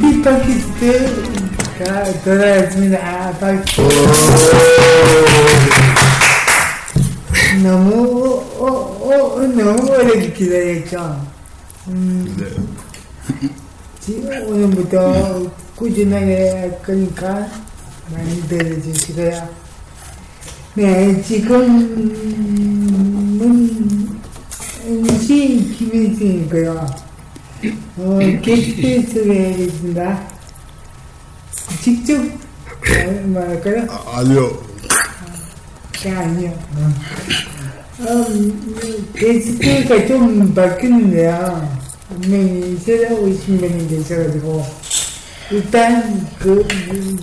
[0.00, 1.84] 빅팟캐스트가
[2.24, 2.98] 돌아왔습니다.
[2.98, 3.32] 아,
[7.68, 7.76] 어,
[8.58, 9.32] 어, 어.
[11.88, 12.36] 음.
[12.38, 12.46] 네.
[27.96, 30.28] 어, 게스트 소개하겠습니다.
[31.82, 33.86] 직접 말- 말할까요?
[34.12, 34.62] 아니요.
[36.02, 36.58] 네, 아니요.
[36.76, 36.92] 어.
[38.00, 41.78] 음, 게스트가 좀 바뀌는데요.
[42.08, 44.66] 분명히 새로 오신 분이 계셔가지고,
[45.52, 46.66] 일단 그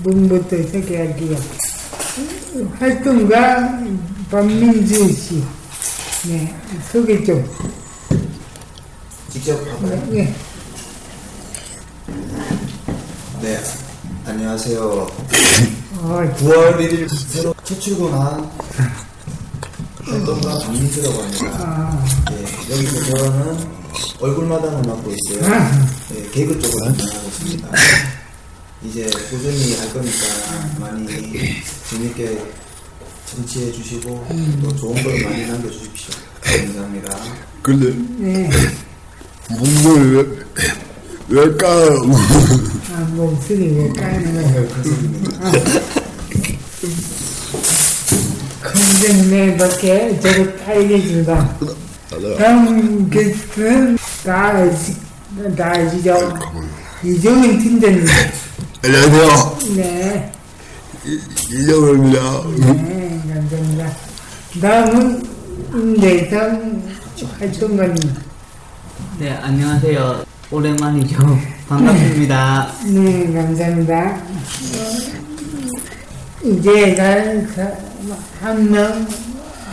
[0.04, 1.36] 분부터 소개할게요.
[2.80, 3.80] 활동가
[4.32, 5.44] 박민주 씨.
[6.28, 6.54] 네,
[6.92, 7.44] 소개 좀.
[9.40, 10.08] 직접 할까요?
[10.12, 10.36] 네.
[13.42, 13.64] 네.
[14.26, 14.82] 안녕하세요.
[14.82, 18.52] 어, 9월 1일 새로 첫 출근한
[20.04, 21.52] 활동가 박민수라고 합니다.
[21.58, 23.68] 아, 네, 여기서 저는
[24.20, 25.42] 얼굴마당을 맡고 있고요.
[26.10, 27.70] 네, 개그 쪽으로 담당하고 있습니다.
[28.84, 30.26] 이제 꾸준히 할 거니까
[30.82, 31.08] 많이
[31.90, 32.44] 재밌게
[33.26, 34.28] 청취해 주시고
[34.64, 36.14] 또 좋은 걸 많이 남겨 주십시오.
[36.42, 37.18] 감사합니다.
[37.62, 38.50] 근데 네.
[39.50, 40.26] 왜,
[41.30, 41.98] 왜 까요?
[42.94, 44.68] 아, 왜 까는 거예요?
[48.62, 51.58] 컨셉내밖에 저를 알겠습니다.
[52.38, 54.96] 다음 게스트는 다, 아시,
[55.58, 56.38] 다 아시죠?
[57.04, 58.06] 이종현 팀장님.
[58.84, 59.58] 안녕하세요.
[59.76, 60.32] 네,
[61.50, 62.44] 이정우입니다.
[62.58, 63.98] 네, 감사합니다.
[64.62, 65.24] 다음은
[65.74, 66.84] 임대성
[67.40, 67.98] 활동가님.
[69.20, 70.24] 네, 안녕하세요.
[70.50, 71.18] 오랜만이죠.
[71.68, 72.72] 반갑습니다.
[72.88, 74.16] 네, 감사합니다.
[74.16, 75.00] 어,
[76.46, 76.96] 이제
[78.40, 79.08] 한 명,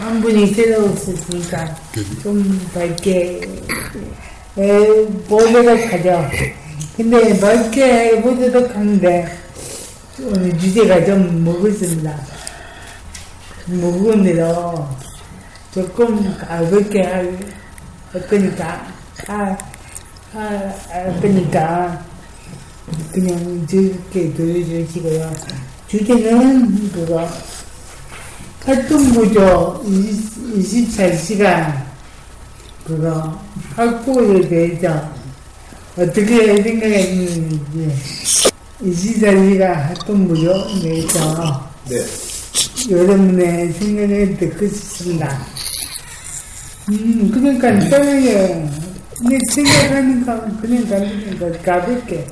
[0.01, 1.77] 한 분이 새로 오셨으니까
[2.23, 3.41] 좀 밝게
[4.59, 6.29] 에, 보도록 하죠.
[6.97, 9.39] 근데 밝게 보도록 하는데
[10.23, 12.19] 오늘 주제가 좀 무겁습니다.
[13.67, 14.89] 무거운데도
[15.73, 17.39] 조금 가볍게 할,
[18.13, 18.96] 할 거니까,
[19.29, 19.57] 아,
[20.35, 20.39] 아,
[20.89, 22.05] 할 거니까
[23.13, 25.33] 그냥 즐겁게 들어주시고요.
[25.89, 27.29] 주제는 그거
[28.65, 31.85] 활동부조 24시간
[32.85, 33.41] 그거
[33.75, 35.11] 확보에 대해서
[35.97, 37.61] 어떻게 생각했는지
[38.83, 42.05] 24시간 활동부조 내에서 네.
[42.91, 45.47] 여러분의 생각을 듣고 싶습니다.
[46.89, 48.69] 음, 그냥 간단하게,
[49.19, 52.27] 그냥 생각하니까, 그냥 간단하게, 가볍게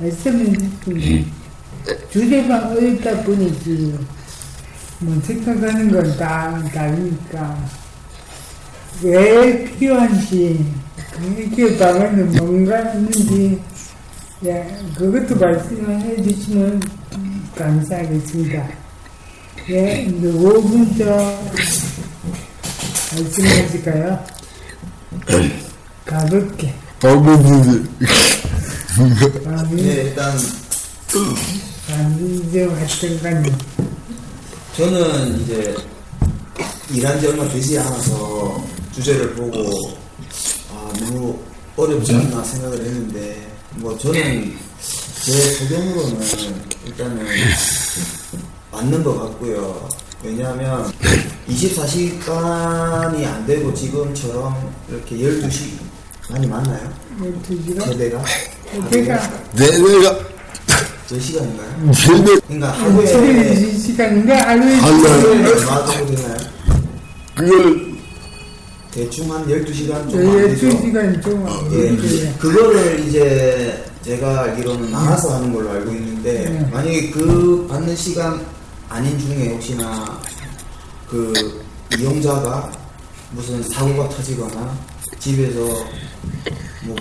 [0.00, 0.52] 말씀을
[0.84, 1.24] 듣는데,
[2.10, 3.96] 주제가 어렵다 보니지,
[5.00, 7.56] 뭐, 생각하는 건 다 다르니까,
[9.02, 10.64] 왜 필요한지,
[11.12, 13.60] 그게 방안은 뭔가 있는지,
[14.44, 16.80] 예, 그것도 말씀해 주시면
[17.56, 18.68] 감사하겠습니다.
[19.70, 21.04] 예, 누구 먼저
[23.12, 24.24] 말씀하실까요?
[26.08, 26.74] 가볍게.
[27.00, 27.84] 박민수
[29.46, 30.38] 아니, 네, 일단
[31.86, 33.54] 반제 활동가님.
[34.74, 35.76] 저는 이제
[36.90, 38.64] 일한 지 얼마 되지 않아서
[38.94, 39.92] 주제를 보고
[40.72, 41.38] 아, 너무
[41.76, 43.46] 어렵지 않나 생각을 했는데
[43.76, 44.56] 뭐 저는
[45.24, 46.20] 제 소견으로는
[46.86, 47.26] 일단은
[48.72, 49.86] 맞는 것 같고요.
[50.24, 50.90] 왜냐하면
[51.50, 55.87] 24시간이 안 되고 지금처럼 이렇게 12시
[56.30, 56.88] 많이 맞나요?
[57.20, 57.84] 12시간?
[57.84, 58.24] 제대가?
[58.90, 59.20] 제가,
[59.54, 60.18] 내내가
[61.06, 61.92] 제 시간인가요?
[61.92, 66.36] 제대 그러니까 하루에 12시간인데, 하루에 하루에 하루에 얼마 정도 되나요?
[67.34, 67.88] 그걸
[68.90, 70.68] 대충 한 12시간 좀 예, 안 되죠.
[70.68, 72.32] 12시간 좀 예, 예.
[72.38, 76.68] 그거를 이제 제가 알기로는 나눠서 하는 걸로 알고 있는데 네.
[76.70, 78.44] 만약에 그 받는 시간
[78.88, 80.18] 아닌 중에 혹시나
[81.08, 81.62] 그
[81.98, 82.70] 이용자가
[83.30, 84.76] 무슨 사고가 터지거나
[85.18, 85.84] 집에서
[86.84, 86.96] 뭐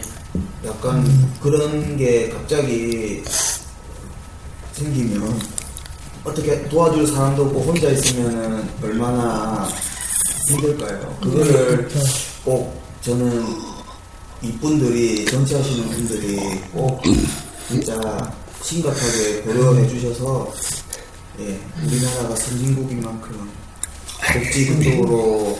[0.65, 1.05] 약간
[1.41, 3.23] 그런 게 갑자기
[4.73, 5.39] 생기면
[6.23, 9.67] 어떻게 도와줄 사람도 없고 혼자 있으면은 얼마나
[10.49, 11.17] 힘들까요?
[11.21, 11.89] 그거를
[12.43, 13.45] 꼭 저는
[14.41, 17.01] 이분들이 정치하시는 분들이 꼭
[17.69, 20.51] 진짜 심각하게 고려해 주셔서
[21.39, 23.49] 예, 우리나라가 선진국인 만큼
[24.33, 25.57] 복지 그쪽으로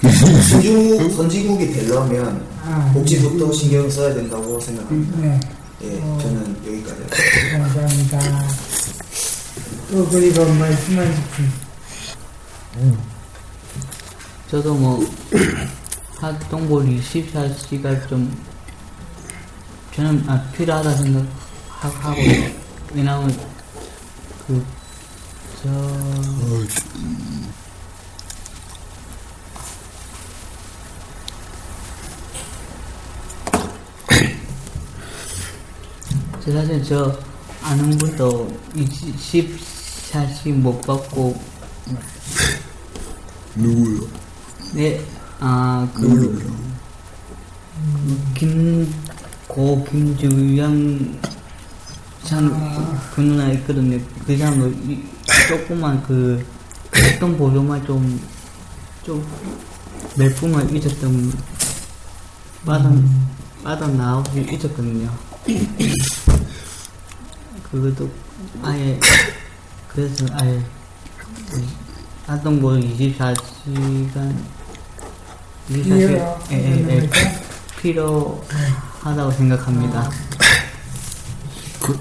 [0.50, 5.18] 선진국, 선진국이 되려면 아, 복지부터 신경 써야 된다고 생각합니다.
[5.18, 5.40] 네,
[5.82, 7.58] 예, 저는 여기까지 할게요.
[7.62, 8.48] 감사합니다.
[9.90, 11.50] 또 그리고 말씀하신
[14.50, 15.04] 저도 뭐
[16.20, 18.36] 활동볼 24시간 좀
[19.94, 22.50] 저는 아, 필요하다 생각하고요.
[22.94, 23.36] 왜냐하면
[24.46, 25.70] 그저
[36.44, 37.18] 저 사실 저
[37.62, 41.40] 아는 분도 24시 못 받고
[43.56, 44.08] 누구요?
[44.74, 45.04] 네,
[45.40, 46.70] 아, 그, 누구요?
[48.34, 48.92] 김,
[49.48, 51.18] 고, 김주영,
[52.24, 53.98] 참, 그 누나 있거든요.
[54.26, 55.04] 그 사람도 이-
[55.48, 56.46] 조금만 그,
[57.16, 58.20] 어떤 보조만 좀,
[59.04, 59.26] 좀,
[60.16, 61.32] 몇 분만 잊었던,
[62.64, 62.92] 빠져,
[63.64, 65.10] 빠져나오고 잊었거든요.
[67.70, 68.10] 그것도
[68.62, 68.98] 아예,
[69.88, 70.60] 그래서 아예,
[72.26, 73.36] 활동보 24시간,
[75.70, 77.10] 24시간, 예, 예, 예,
[77.80, 80.10] 필요하다고 생각합니다.
[81.80, 81.98] 그,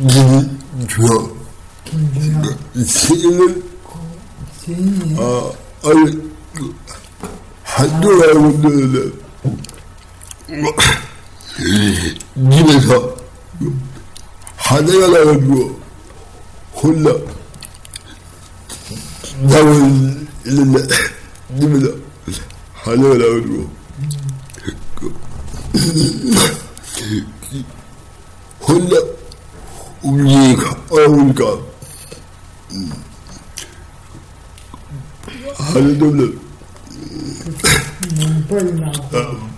[0.00, 0.58] 이름이
[0.88, 1.36] 주요.
[1.84, 3.62] 김준영 그, 지금은,
[4.64, 5.52] 지인이 아,
[5.84, 6.74] 아니, 그,
[7.64, 9.25] 한줄 알고 있는데,
[12.50, 13.16] 집에서,
[14.56, 15.80] 하나가 나가지고,
[16.74, 17.10] 혼자,
[19.42, 19.74] 나고
[20.46, 20.86] 있는데,
[21.58, 21.96] 집에서,
[22.74, 23.76] 하나가 나가지고,
[28.60, 28.96] 혼자
[30.02, 31.44] 움직이니까 어려우니까
[32.72, 32.92] 음.
[35.56, 36.40] 하늘도 없는
[38.16, 39.55] 몸빨이 나오고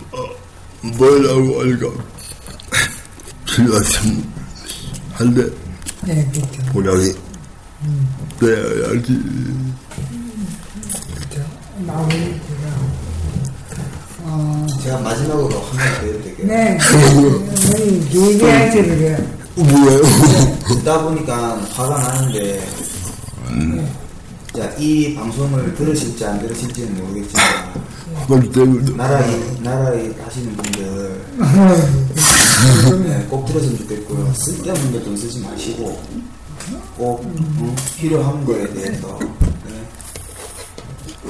[0.83, 1.89] 뭐라고 하니까
[3.47, 4.25] 필요하신
[5.13, 5.47] 한데
[6.05, 6.63] 네, 그렇죠.
[6.73, 7.13] 보람이.
[8.41, 9.21] 돼야지.
[11.15, 11.47] 그렇죠.
[11.81, 12.79] 나오고 제가
[14.25, 16.47] 어, 제가 마지막으로 한 가지 더 해도 될게요.
[16.47, 19.17] 네, 어머니 길게 하셔도 돼요.
[19.57, 20.03] 뭐예요?
[20.69, 22.65] 듣다 보니까 화가 나는데.
[24.57, 27.45] 자, 이 방송을 들으실지 안 들으실지는 모르겠지만
[28.29, 31.25] 말 때문에 나라에 나라에 하시는 분들
[33.09, 34.33] 네, 꼭 들었으면 좋겠고요.
[34.35, 36.03] 쓸데없는 것좀 쓰지 마시고
[36.97, 39.19] 꼭 어, 필요한 거에 대해서
[39.67, 39.89] 네.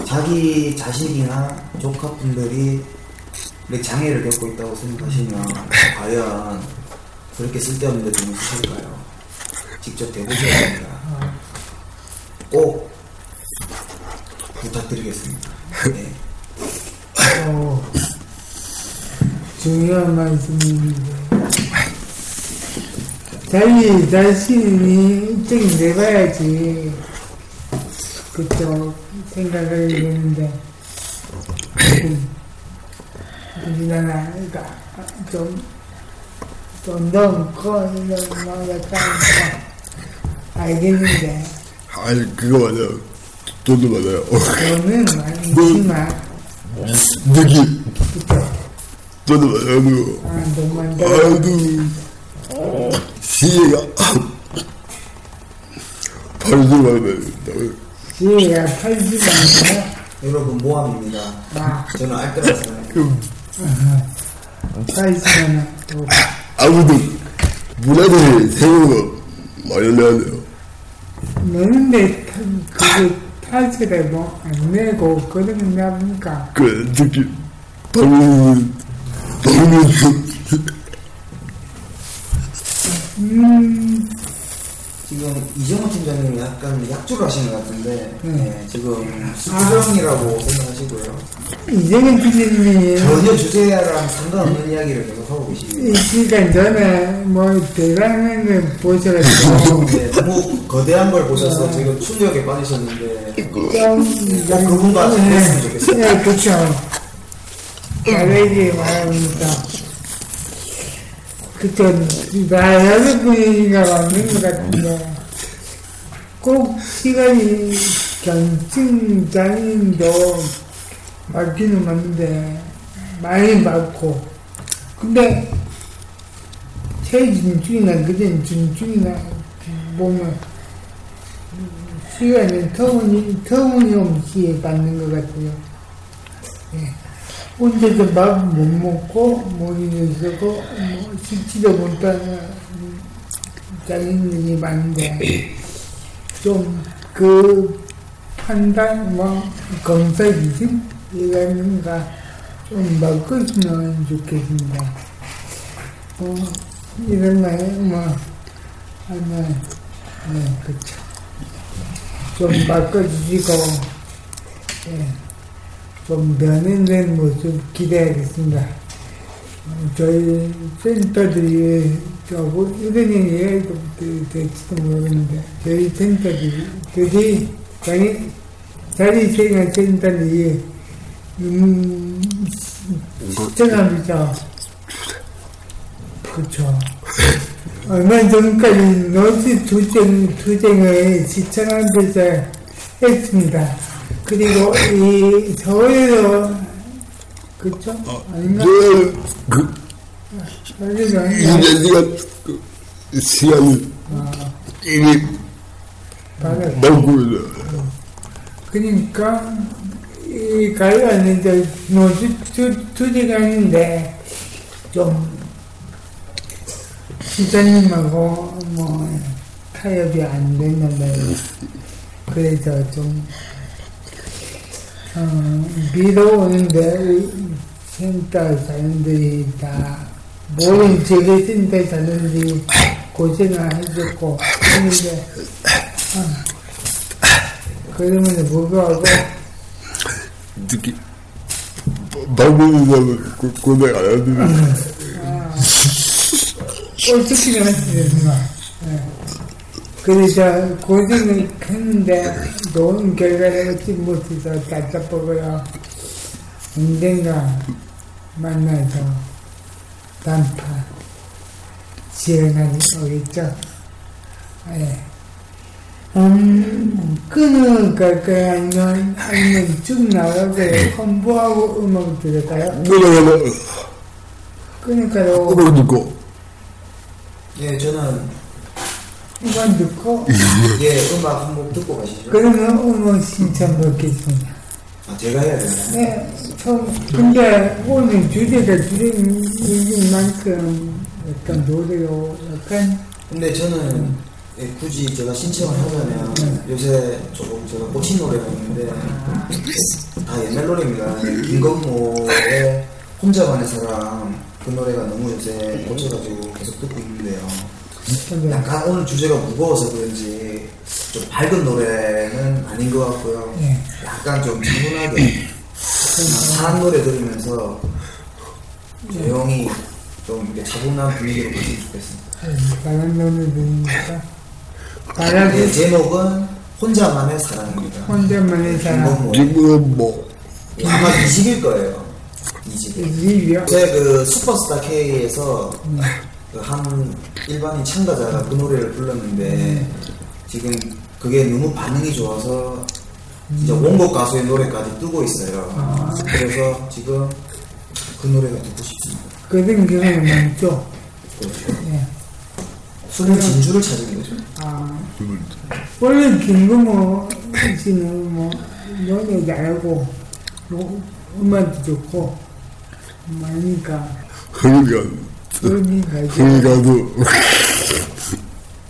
[0.05, 2.82] 자기 자식이나 조카분들이
[3.82, 5.44] 장애를 겪고 있다고 생각하시면
[5.99, 6.63] 과연
[7.37, 8.99] 그렇게 쓸데없는 데좀 쓰실까요?
[9.82, 10.89] 직접 해보셔야 됩니다.
[12.51, 12.91] 꼭
[14.61, 15.51] 부탁드리겠습니다.
[15.93, 16.13] 네.
[17.47, 17.83] 어,
[19.63, 21.09] 중요한 말씀인데
[23.51, 26.93] 자기 자신이 입장이 내봐야지.
[28.35, 28.95] 그쪽
[29.31, 29.89] 생각을
[31.75, 32.29] 조금
[33.67, 34.67] 우리나라가
[35.33, 35.61] 좀
[36.85, 38.67] 좀더 커 약간 뭐
[40.63, 41.45] 알겠는데.
[41.91, 43.01] 아니 그거 맞아요.
[43.65, 44.25] 돈도 맞아요.
[44.29, 46.28] 저는 많지만
[49.29, 49.79] 맞아요
[50.25, 51.05] 아 너무 아이고.
[53.20, 53.77] 시계가
[56.39, 57.06] 바로 들어가면
[58.17, 59.29] 지혜가 팔지만
[60.25, 61.19] 여러분 모함입니다.
[61.55, 61.87] 아.
[61.97, 63.17] 저는 알뜰한 사람이에요.
[64.94, 66.05] 팔지만 또.
[66.56, 66.94] 아무도
[67.82, 69.23] 문화들이 세우고
[69.69, 70.11] 많이 내야
[71.44, 72.25] 내는데
[72.73, 73.11] 그거
[73.50, 76.50] 탈세를 뭐안 내고 그러면 납니까?
[76.55, 77.34] 그 느낌
[77.93, 78.74] 방금
[79.43, 80.28] 방금
[85.39, 88.37] 음, 지금 이정호 팀장님이 약간 약주를 하시는 것 같은데 음.
[88.37, 91.19] 네, 지금 수정이라고 생각하시고요.
[91.71, 95.53] 이정현 PD님이 전혀 주제랑 상관없는 이야기를 계속 하고.
[95.53, 103.35] 이 시간 전에 뭐 대단한 걸 보셔가지고 네, 너무 거대한 걸 보셔서 지금 충격에 빠지셨는데
[103.43, 105.97] 그분과 좀 했으면 좋겠어요.
[105.97, 106.51] 네, 그렇죠.
[108.05, 109.47] 다르게 말합니다.
[111.59, 111.93] 그쵸.
[112.49, 115.18] 나 여섯 분이가 맞는 것 같은데
[116.48, 117.74] 꼭 시간이
[118.22, 120.05] 경증장님도
[121.26, 122.62] 맞기는 맞는데
[123.20, 124.26] 많이 맞고
[124.98, 125.52] 근데
[127.05, 129.14] 최진중이나 그전 진중이나
[129.98, 130.34] 보면
[132.17, 135.52] 시간을 터무니, 터무니없이 받는 것 같아요.
[136.76, 136.94] 예.
[137.58, 142.40] 혼자서 밥 못 먹고, 머리를 쓰고, 뭐, 식지도 못하는
[143.86, 145.55] 장인들이 많은데,
[146.43, 147.85] 좀, 그,
[148.37, 149.43] 판단, 뭐,
[149.83, 150.83] 검사 기준?
[151.13, 152.09] 이거는가,
[152.69, 154.95] 좀 바꿨으면 좋겠습니다.
[156.19, 156.37] 뭐,
[157.09, 158.17] 이런 말, 뭐,
[159.09, 159.63] 하면,
[160.33, 160.97] 네, 그쵸.
[162.39, 163.53] 좀 바꿔주시고,
[164.91, 165.09] 예,
[166.07, 168.61] 좀 변화된 모습 기대하겠습니다.
[168.61, 170.53] 어, 저희
[170.83, 173.75] 센터들이, 저 뭐 이런 얘기가
[174.31, 177.49] 될지도 모르겠는데, 저희 센터들이, 저희
[177.82, 178.31] 자리,
[178.94, 180.63] 자리 생활 센터들이,
[181.41, 182.20] 음,
[183.31, 184.35] 시청합니다.
[186.35, 186.79] 그쵸.
[187.89, 192.20] 얼마 전까지 노지 투쟁, 투쟁을 시청하면서
[193.03, 193.77] 했습니다.
[194.25, 196.55] 그리고 이 서울에서,
[197.56, 197.97] 그쵸?
[198.32, 198.65] 아닌가?
[198.65, 198.65] 늘, 그, 서울에서 아닌가?
[198.65, 199.15] 2시간,
[199.49, 199.88] 그,
[203.20, 203.91] 시간이
[204.85, 205.23] 이미
[206.41, 207.58] 받았 먹고 있어.
[208.70, 209.56] 그러니까,
[210.27, 214.20] 이 가요는 이제 노지 투, 투쟁하는데,
[214.93, 215.39] 좀,
[217.23, 219.20] 시장님하고 뭐,
[219.73, 221.35] 타협이 안 됐는데,
[222.27, 223.27] 그래서 좀,
[225.17, 227.27] 어, 비도 오는데,
[227.97, 230.07] 센터 사람들이 다,
[230.56, 232.64] 모든 재계 센터 사람들이
[233.12, 235.26] 고생을 해줬고, 했는데,
[236.17, 236.24] 어,
[237.96, 239.02] 그러면 불구하고,
[240.69, 240.94] 특히,
[242.36, 244.98] 먹으면서 고생 안 하는데.
[247.06, 248.34] 꼴찌기는 했습니다.
[248.86, 249.02] 예.
[250.02, 252.34] 그래서 고생을 했는데
[252.72, 255.64] 좋은 결과를 얻지 못해서 답답하고요.
[256.76, 257.58] 언젠가
[258.36, 258.98] 만나서
[260.25, 260.84] 단판
[262.13, 263.55] 시행하니 오겠죠.
[264.70, 265.05] 예.
[266.17, 268.53] 음, 끊어 갈까요?
[268.53, 270.96] 아니면, 아니면 쭉 나가고요.
[270.96, 272.82] 컴보하고 음악 들을까요?
[272.87, 273.53] 그러면,
[274.81, 275.48] 끊을까요?
[275.48, 276.13] 음악 듣고,
[277.60, 278.29] 예, 저는
[279.44, 280.27] 음악 듣고,
[280.81, 282.31] 예 음악 한곡 듣고 가시죠.
[282.31, 284.57] 그러면 음악 신청 받겠습니다.
[285.08, 285.93] 아, 제가 해야 되나요?
[285.93, 292.98] 네, 처음, 근데 오늘 주제가 주제인 만큼 약간 노래요, 약간,
[293.31, 294.17] 근데 저는
[294.60, 298.88] 예, 굳이 제가 신청을 하자면 요새 조금 제가 꽂힌 노래가 있는데
[300.27, 301.20] 다 옛날 노래입니다.
[301.20, 302.84] 김건모의
[303.22, 307.38] 혼자만의 사랑 그 노래가 너무 요새 꽂혀가지고 계속 듣고 있는데요.
[308.50, 310.69] 약간 오늘 주제가 무거워서 그런지
[311.12, 313.55] 좀 밝은 노래는 아닌 것 같고요.
[313.60, 313.79] 예.
[314.05, 317.81] 약간 좀 차분하게 사랑 노래 들으면서
[319.12, 319.69] 조용히
[320.27, 322.29] 좀 이렇게 차분한 분위기로 갔으면 좋겠습니다.
[322.84, 324.20] 다른 노래들이니까, 네,
[325.06, 326.48] 바라기 제목은
[326.81, 328.00] 혼자만의 사랑입니다.
[328.03, 329.32] 혼자만의 사랑, 김건모.
[329.32, 330.29] 지금 뭐,
[330.84, 332.05] 아마 20일 거예요.
[332.69, 333.20] 20일.
[333.22, 335.70] 리뷰, 제그 슈퍼스타 K에서
[336.53, 337.17] 그한
[337.48, 339.88] 일반인 참가자가 그 노래를 불렀는데
[340.48, 340.72] 지금
[341.20, 342.84] 그게 너무 반응이 좋아서
[343.62, 346.14] 이제 원곡 가수의 노래까지 뜨고 있어요.
[346.26, 347.28] 그래서 지금
[348.20, 349.22] 그 노래가 듣고 싶습니다.
[349.48, 350.86] 그런 경우는 많죠.
[351.90, 352.06] 예.
[353.10, 354.36] 숨은 진주를 찾은 거죠.
[354.60, 355.00] 아,
[356.00, 357.28] 원래 김금호
[357.82, 358.50] 씨는 뭐,
[359.06, 360.06] 노래 잘하고,
[360.69, 361.02] 뭐,
[361.40, 362.38] 음악도 좋고,
[363.26, 364.08] 많으니까,
[364.52, 365.02] 그러니까,
[365.60, 366.28] 그러니 가죠.
[366.28, 367.24] 그러니까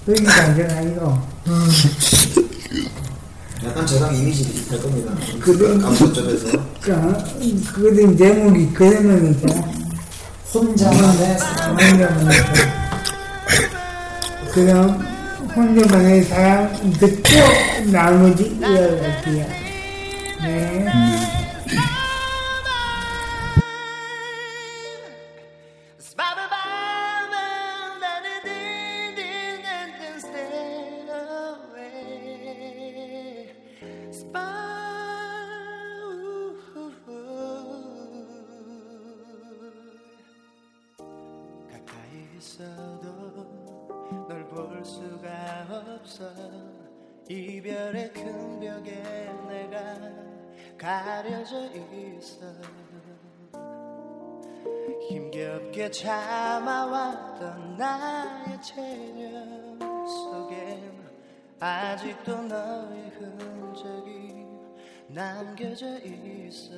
[0.09, 1.29] 도, 그러니 가져가요.
[3.63, 5.13] 약간 저랑 이미지 비슷할 겁니다.
[5.39, 5.79] 그래.
[5.79, 6.47] 감성 쪽에서
[6.81, 7.25] 그러니까,
[7.75, 9.47] 그런 제목이 그러면이죠.
[10.55, 11.79] 혼자만의 사랑.
[11.79, 12.65] 혼자만의 사랑.
[14.53, 15.07] 그럼,
[15.55, 19.47] 혼자만의 사랑 듣고 나머지 이어갈게요.
[20.43, 20.85] 네.
[20.87, 21.98] 가
[55.09, 60.99] 힘겹게 참아왔던 나의 체력 속엔
[61.61, 64.47] 아직도 너의 흔적이
[65.09, 66.73] 남겨져 있어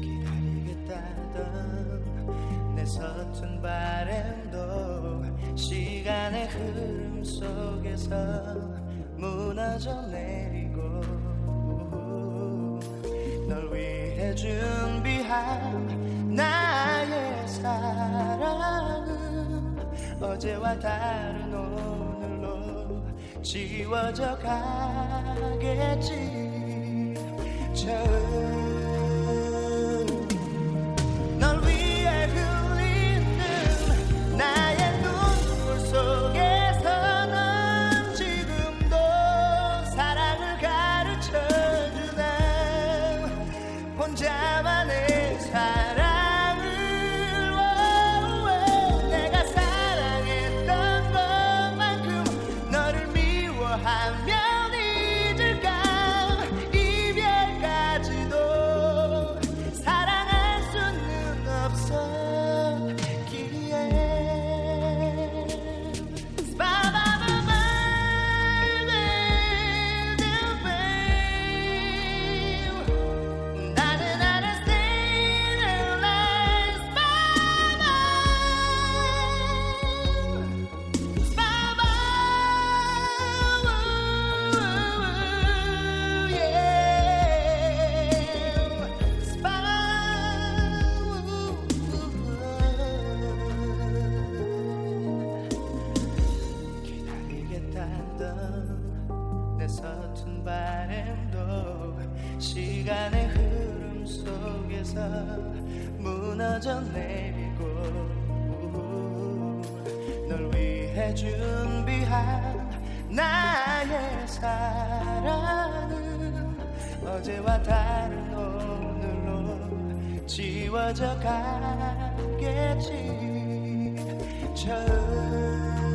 [0.00, 1.54] 기다리겠다던
[2.74, 8.14] 내 서툰 바램도 시간의 흐름 속에서
[9.16, 10.67] 무너져 내리
[14.38, 19.08] 준비한 나의 사랑은
[20.22, 23.02] 어제와 다른 오늘로
[23.42, 26.14] 지워져 가겠지.
[27.74, 28.87] 처음
[44.48, 45.97] 혼자만
[102.98, 105.00] 시간의 흐름 속에서
[105.98, 107.64] 무너져 내리고
[110.28, 112.68] 널 위해 준비한
[113.08, 115.46] 나의 사랑은
[117.06, 121.16] 어제와 다른 오늘로 지워져
[122.40, 122.88] 가겠지.
[124.54, 125.87] 처음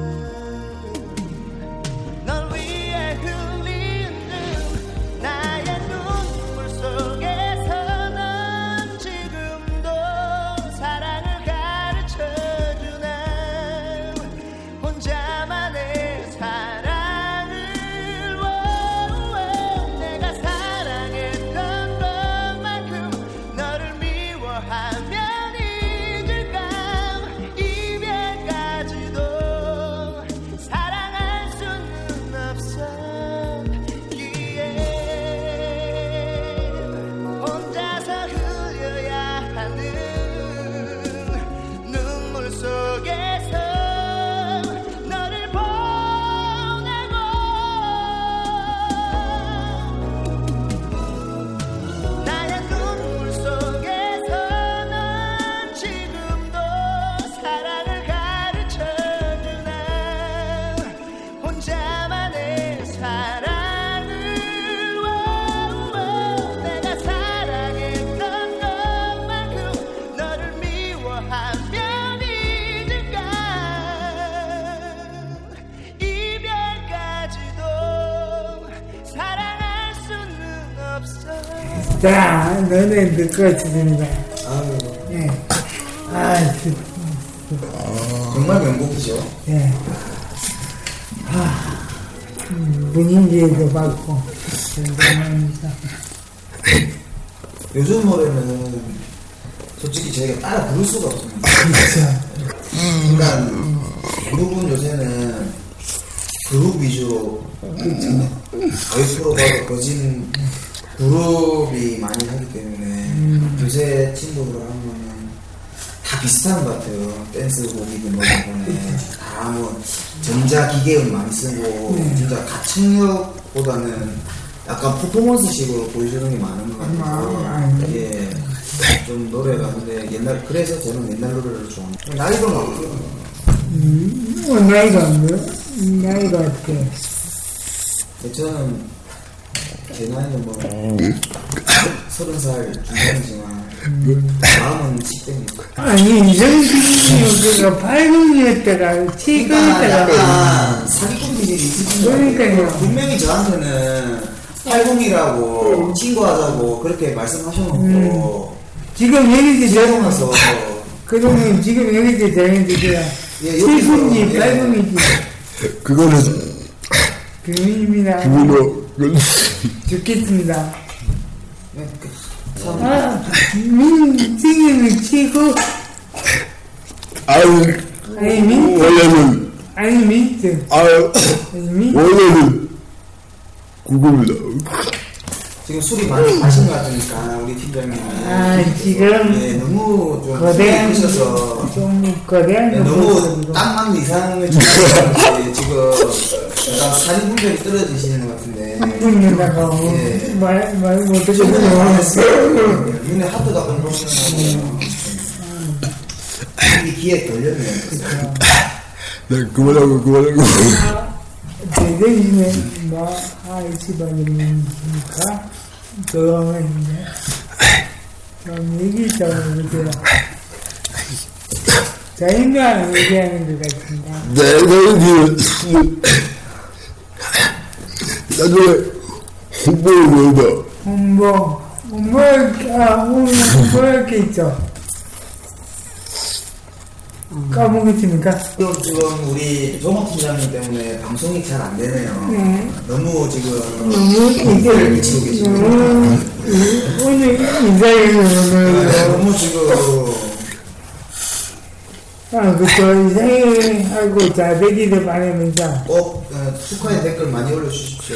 [82.03, 83.11] 자, 너네
[83.47, 84.05] 있습니다.
[84.45, 84.77] 아유,
[85.11, 85.27] 예.
[86.11, 86.75] 아, 그,
[88.33, 89.25] 정말 명곡이죠.
[89.47, 89.71] 예.
[91.27, 91.87] 아,
[92.51, 94.21] 음, 문인지에도 받고,
[94.75, 95.71] 대단합니다.
[97.73, 98.81] 요즘 노래는
[99.79, 101.49] 솔직히 저희가 따라 부를 수가 없습니다.
[101.49, 102.19] 그렇죠.
[103.13, 103.49] 그러니까
[104.25, 105.53] 대부분 요새는
[106.49, 107.45] 그룹 위주로
[108.91, 110.29] 거의 프로가 거진
[110.97, 115.29] 그룹이 많이 하기 때문에 요새 친구들 하면은
[116.05, 117.25] 다 비슷한 것 같아요.
[117.33, 118.77] 댄스 곡이든 뭐든
[119.33, 119.81] 다 뭐
[120.21, 122.15] 전자 기계음 많이 쓰고 네.
[122.15, 124.15] 진짜 가창력보다는
[124.67, 127.03] 약간 퍼포먼스식으로 보여주는 게 많은 것 같아서
[127.45, 128.29] 아, 아, 예.
[129.05, 131.93] 좀 노래가 근데 옛날 그래서 저는 옛날 노래를 좋아해요.
[132.15, 132.69] 나이가 막
[133.73, 135.27] 음, 어, 나이가 뭐?
[136.01, 136.87] 나이가 어때?
[138.33, 138.79] 저는
[139.95, 140.53] 제 나이는 뭐
[142.09, 143.63] 서른 살 중반이지만
[144.59, 145.63] 마음은 식대입니다.
[145.75, 152.05] 아니, 이성진이 그가 팔공이었다가 칠공이었다가 약간 사기꾼 기질이 있으신.
[152.05, 152.67] 그러니까요.
[152.79, 154.21] 분명히 저한테는
[154.65, 158.55] 80이라고 친구하자고 그렇게 말씀하셔놓고
[158.95, 160.31] 지금 여기서 지금 저는 나서
[161.05, 163.01] 그러면 지금 여기서 정해주세요.
[163.43, 164.39] 예, 여기서, 칠공이 예.
[164.39, 164.95] 팔공이지.
[165.83, 166.21] 그거는
[167.43, 168.17] 비밀입니다.
[168.19, 168.82] 그걸로
[169.89, 170.71] 듣겠습니다.
[171.73, 171.87] 네,
[172.65, 173.23] 아,
[173.55, 175.39] 민증을 치고,
[177.25, 177.65] 아유
[178.17, 180.65] 아니, 민, 원래는 아니, 민증.
[180.69, 181.11] 아유
[181.53, 182.69] 아니, 민, 원래는
[183.87, 184.33] 그겁니다.
[185.65, 191.71] 지금 술이 많이 마신 것 같으니까 우리 팀장님이 아, 지금 예, 너무 좀 거대한, 드셔서
[191.73, 195.91] 좀 거대한 네, 거 너무 보고 땅만 이상을 지금
[196.79, 200.33] 약간 살인 분별이 떨어지시는 것 같은데 분에다가 예.
[200.39, 202.49] 말, 말 조금 들어왔어요.
[203.03, 204.79] 눈에 하트가 뻥뻥하고
[206.85, 208.33] 이 귀에 걸렸네요.
[209.29, 210.41] 네 그만하고 그만하고
[211.75, 212.51] 대대이네,
[212.83, 213.15] 뭐,
[213.49, 215.49] 아이치 바님이니까,
[216.11, 217.05] 조용했네.
[218.45, 219.89] 좀 얘기 좀 해주세요.
[222.19, 224.21] 자인과 얘기하는 것 같습니다.
[224.33, 225.37] 네 너희들
[228.37, 228.77] 나중에
[229.65, 231.27] 홍보를 위해서 홍보,
[231.89, 234.55] 홍보, 아, 홍보할 게 있죠.
[237.51, 238.37] 까먹었습니까?
[238.39, 242.27] 지금, 지금 우리 조모 팀장님 때문에 방송이 잘 안 되네요.
[242.29, 242.69] 네.
[242.87, 246.19] 너무 지금 너무 이게, 미치고 계시네요.
[247.03, 249.67] 오늘 인사해서 네, 너무 지금
[252.35, 252.93] 아, 그쵸.
[253.07, 258.15] 이상하고 자배기를 바라면서, 꼭 어, 축하의 댓글 많이 올려주십시오.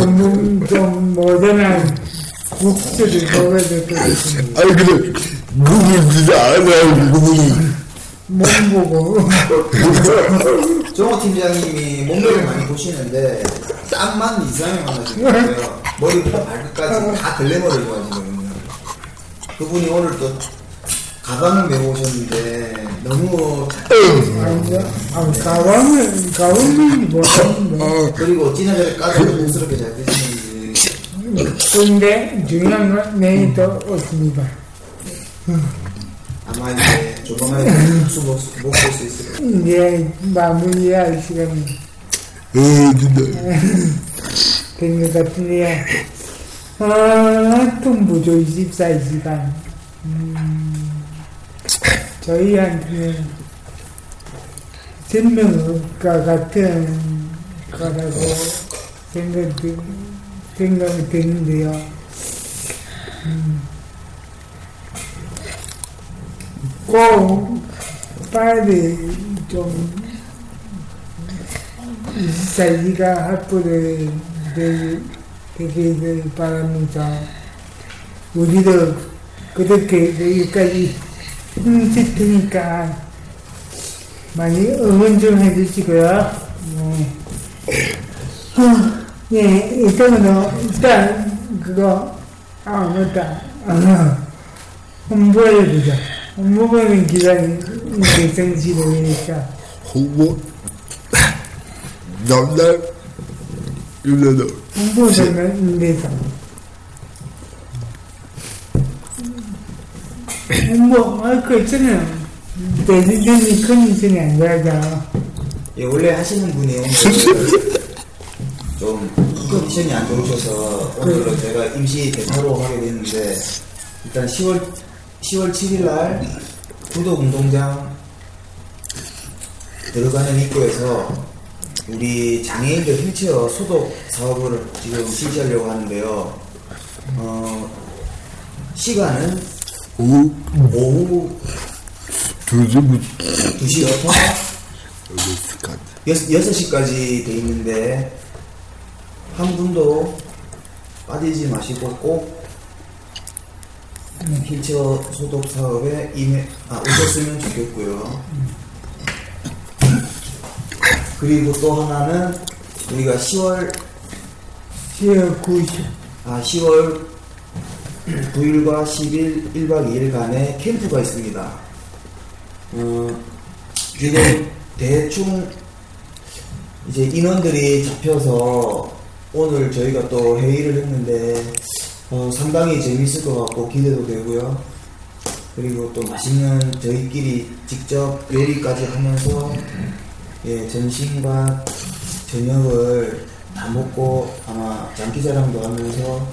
[0.00, 1.96] 좀, 좀 모던한
[2.50, 4.60] 국수를 먹어야 될것 같습니다.
[4.60, 5.20] 아니 근데
[5.54, 7.36] 누굴 진짜 알아요 누굴
[8.26, 9.28] 몸 보고.
[10.96, 13.42] 정호 팀장님이 몸매를 많이 보시는데
[13.90, 15.80] 땀만 이상하게 많아지고요.
[16.00, 18.48] 머리부터 발끝까지 다 글래머를 좋아하시거든요.
[19.58, 20.36] 그분이 오늘 또
[21.28, 22.72] 가방을 메고 오셨는데
[23.04, 23.68] 너무
[25.14, 28.12] 아, 가방을, 가방이 뭐하는데.
[28.16, 30.98] 그리고 지난번에 까다로 쑥스럽게 잘 드시는지
[31.74, 34.42] 근데 중요한 건 내일 또 없습니다.
[36.46, 39.60] 아마 이제 조만간에 국수 못볼 수 있을 거예요.
[39.60, 41.60] 이제 마무리할 시간이
[42.56, 43.20] 에 진짜
[44.78, 45.84] 된것 같은데요.
[46.78, 49.52] 아, 통부조 24시간.
[50.06, 50.67] 음,
[52.20, 53.26] 저희한테는
[55.08, 57.28] 설명과 같은
[57.70, 58.10] 거라고
[59.12, 59.52] 생각,
[60.56, 61.72] 생각이 드는데요.
[63.26, 63.62] 음,
[66.86, 67.62] 꼭
[68.32, 69.16] 빨리
[69.48, 69.96] 좀
[72.16, 74.10] 24시간 확보를
[74.54, 75.00] 되-
[75.56, 77.18] 되기를 바라면서
[78.34, 78.96] 우리도
[79.54, 80.96] 그렇게 여기까지
[81.54, 82.96] 힘들 테니까
[84.34, 86.30] 많이 응원 좀 해주시고요.
[86.76, 87.16] 네.
[88.56, 92.16] 어, 예, 이따가는 일단 그거
[92.64, 93.40] 아 맞다.
[93.66, 94.18] 아,
[95.10, 95.94] 홍보해주자.
[96.36, 97.58] 홍보하는 기간이
[99.02, 99.34] 위해서
[99.92, 100.38] 홍보
[102.28, 102.80] 남날
[104.04, 106.18] 유나도 홍보되는 데서 홍
[110.48, 112.18] 보 할거 있잖아요.
[112.86, 115.04] 대리점이 컨디션이 안 좋아서
[115.76, 116.88] 예, 원래 하시는 분이 오늘
[118.78, 119.10] 좀
[119.50, 123.36] 컨디션이 안 좋으셔서 오늘은 제가 임시 대타로 하게 됐는데
[124.06, 124.72] 일단 10월
[125.20, 126.26] 10월 7일 날
[126.92, 127.94] 구독 운동장
[129.92, 131.28] 들어가는 입구에서
[131.88, 136.40] 우리 장애인들 휠체어 소독 사업을 지금 실시하려고 하는데요.
[137.16, 137.70] 어,
[138.74, 139.57] 시간은
[139.98, 140.32] 오후
[140.72, 141.40] 오후.
[142.46, 142.98] 두 시부터
[143.58, 144.10] 2시부터
[146.06, 148.16] 6시까지 돼 있는데
[149.36, 150.16] 한 분도
[151.06, 152.46] 빠지지 마시고 꼭
[154.44, 158.24] 휠체어 소독 사업에 임해 아, 오셨으면 좋겠고요.
[161.18, 162.38] 그리고 또 하나는
[162.92, 163.72] 우리가 10월
[165.00, 165.84] 10월 9일
[166.24, 167.17] 아 10월
[168.32, 171.58] 9일과 10일 1박 2일간의 캠프가 있습니다.
[172.72, 173.20] 어,
[173.98, 175.50] 지금 대충
[176.88, 178.96] 이제 인원들이 잡혀서
[179.32, 181.42] 오늘 저희가 또 회의를 했는데
[182.10, 184.62] 어, 상당히 재밌을 것 같고 기대도 되고요.
[185.54, 189.52] 그리고 또 맛있는 저희끼리 직접 요리까지 하면서
[190.46, 191.64] 예, 점심과
[192.30, 196.26] 저녁을 다 먹고 아마 장기자랑도 하면서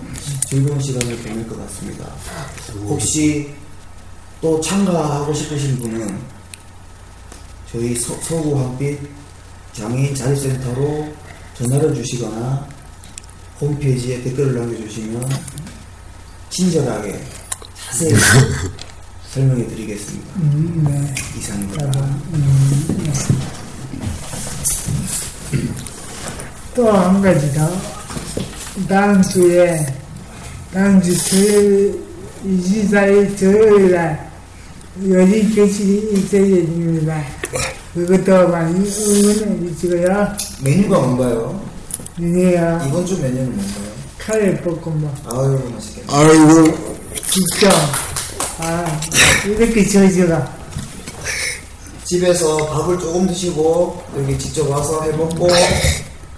[0.48, 2.06] 즐거운 시간을 보낼 것 같습니다.
[2.84, 3.54] 혹시
[4.42, 6.20] 또 참가하고 싶으신 분은
[7.72, 9.00] 저희 서, 서구 한빛
[9.74, 11.14] 장애인 자립센터로
[11.58, 12.68] 전화를 주시거나
[13.60, 15.30] 홈페이지에 댓글을 남겨주시면
[16.50, 17.22] 친절하게
[17.86, 18.14] 자세히
[19.34, 20.36] 설명해 드리겠습니다.
[20.38, 21.16] 음, 네.
[21.38, 21.86] 이상입니다.
[22.34, 23.26] 음,
[26.74, 27.70] 또한 가지 더.
[28.90, 29.86] 다음 주에,
[30.76, 32.04] 다음 주 토요일,
[32.46, 34.30] 24일 토요일 날,
[35.08, 37.24] 요리 교실이 있어야 됩니다.
[37.94, 40.36] 그것도 많이 응원해 주시고요.
[40.62, 41.66] 메뉴가 뭔가요?
[42.20, 43.96] 니네가 이번 주 메뉴는 뭔가요?
[44.18, 45.34] 카레 볶음밥.
[45.34, 46.08] 아유 맛있겠네.
[46.10, 46.78] 아이고,
[47.32, 47.72] 진짜,
[48.58, 49.02] 아,
[49.46, 50.58] 이렇게 저저가.
[52.04, 55.48] 집에서 밥을 조금 드시고 여기 직접 와서 해 먹고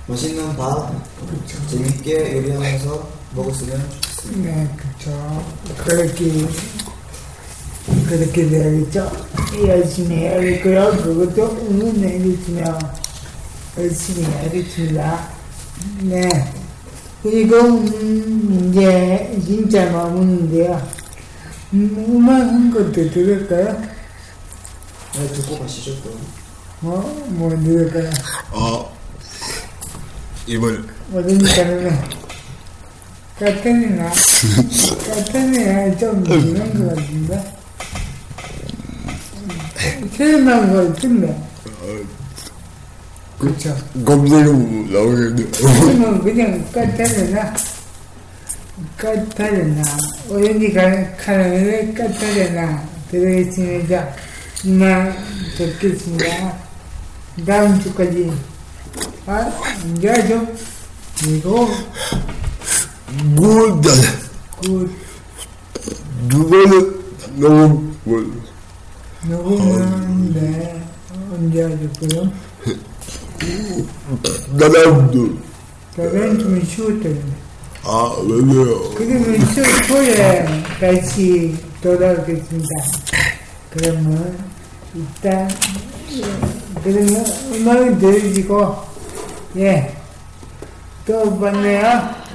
[0.05, 0.93] 맛있는 밥
[1.71, 4.06] 재밌게 요리하면서 먹었으면 좋겠습니다.
[4.35, 5.45] 네, 그렇죠.
[5.77, 6.47] 그렇게
[8.09, 9.09] 그렇게 되겠죠.
[9.65, 10.91] 열심히 해야겠고요.
[11.03, 12.79] 그것도 응원해 주시면
[13.77, 15.29] 열심히 하겠습니다.
[16.01, 16.29] 네.
[17.23, 20.87] 그리고 음, 이제 진짜 마무리인데요.
[21.73, 23.81] 음, 음악 한 것도 들을까요?
[25.13, 26.17] 네, 듣고 가시죠 또.
[26.79, 28.09] 뭐, 뭐 들을까요?
[28.51, 28.85] 아,
[30.45, 32.26] 이번, 어디니까는
[33.39, 34.11] 카타니나
[35.07, 37.53] 카타니나 좀 이런 것 같은데?
[40.15, 41.43] 세만 거 같은데
[43.37, 45.45] 그렇죠 검색은 나오겠네.
[45.51, 47.53] 그러면 그냥 카타니나?
[48.97, 49.83] 카타리나?
[50.29, 51.15] 어디 가는
[51.93, 52.83] 카타리나?
[53.11, 54.13] 들어있습니다
[54.63, 55.15] 이만
[55.57, 56.57] 듣겠습니다.
[57.45, 58.31] 다음 주까지.
[59.27, 59.51] 아
[59.95, 60.47] 이제 하죠.
[61.27, 61.69] 이거
[63.11, 63.89] 무엇다.
[64.61, 64.91] 그
[66.27, 66.99] 누가는
[67.35, 68.27] 너무 뭘.
[69.27, 70.81] 녹음은 네
[71.31, 72.31] 언제 하셨고요
[74.53, 75.37] 나랑도.
[75.95, 77.21] 다른 좀 쉬었더니
[77.83, 78.89] 아, 왜요?
[78.95, 80.45] 그러면 수- 토요일에
[80.79, 82.67] 다시 돌아오겠습니다
[83.71, 84.37] 그러면
[84.93, 85.49] 일단
[86.11, 88.75] 예, 그러면 음악을 들으시고
[89.57, 89.93] 예
[91.05, 92.26] 또 봤네요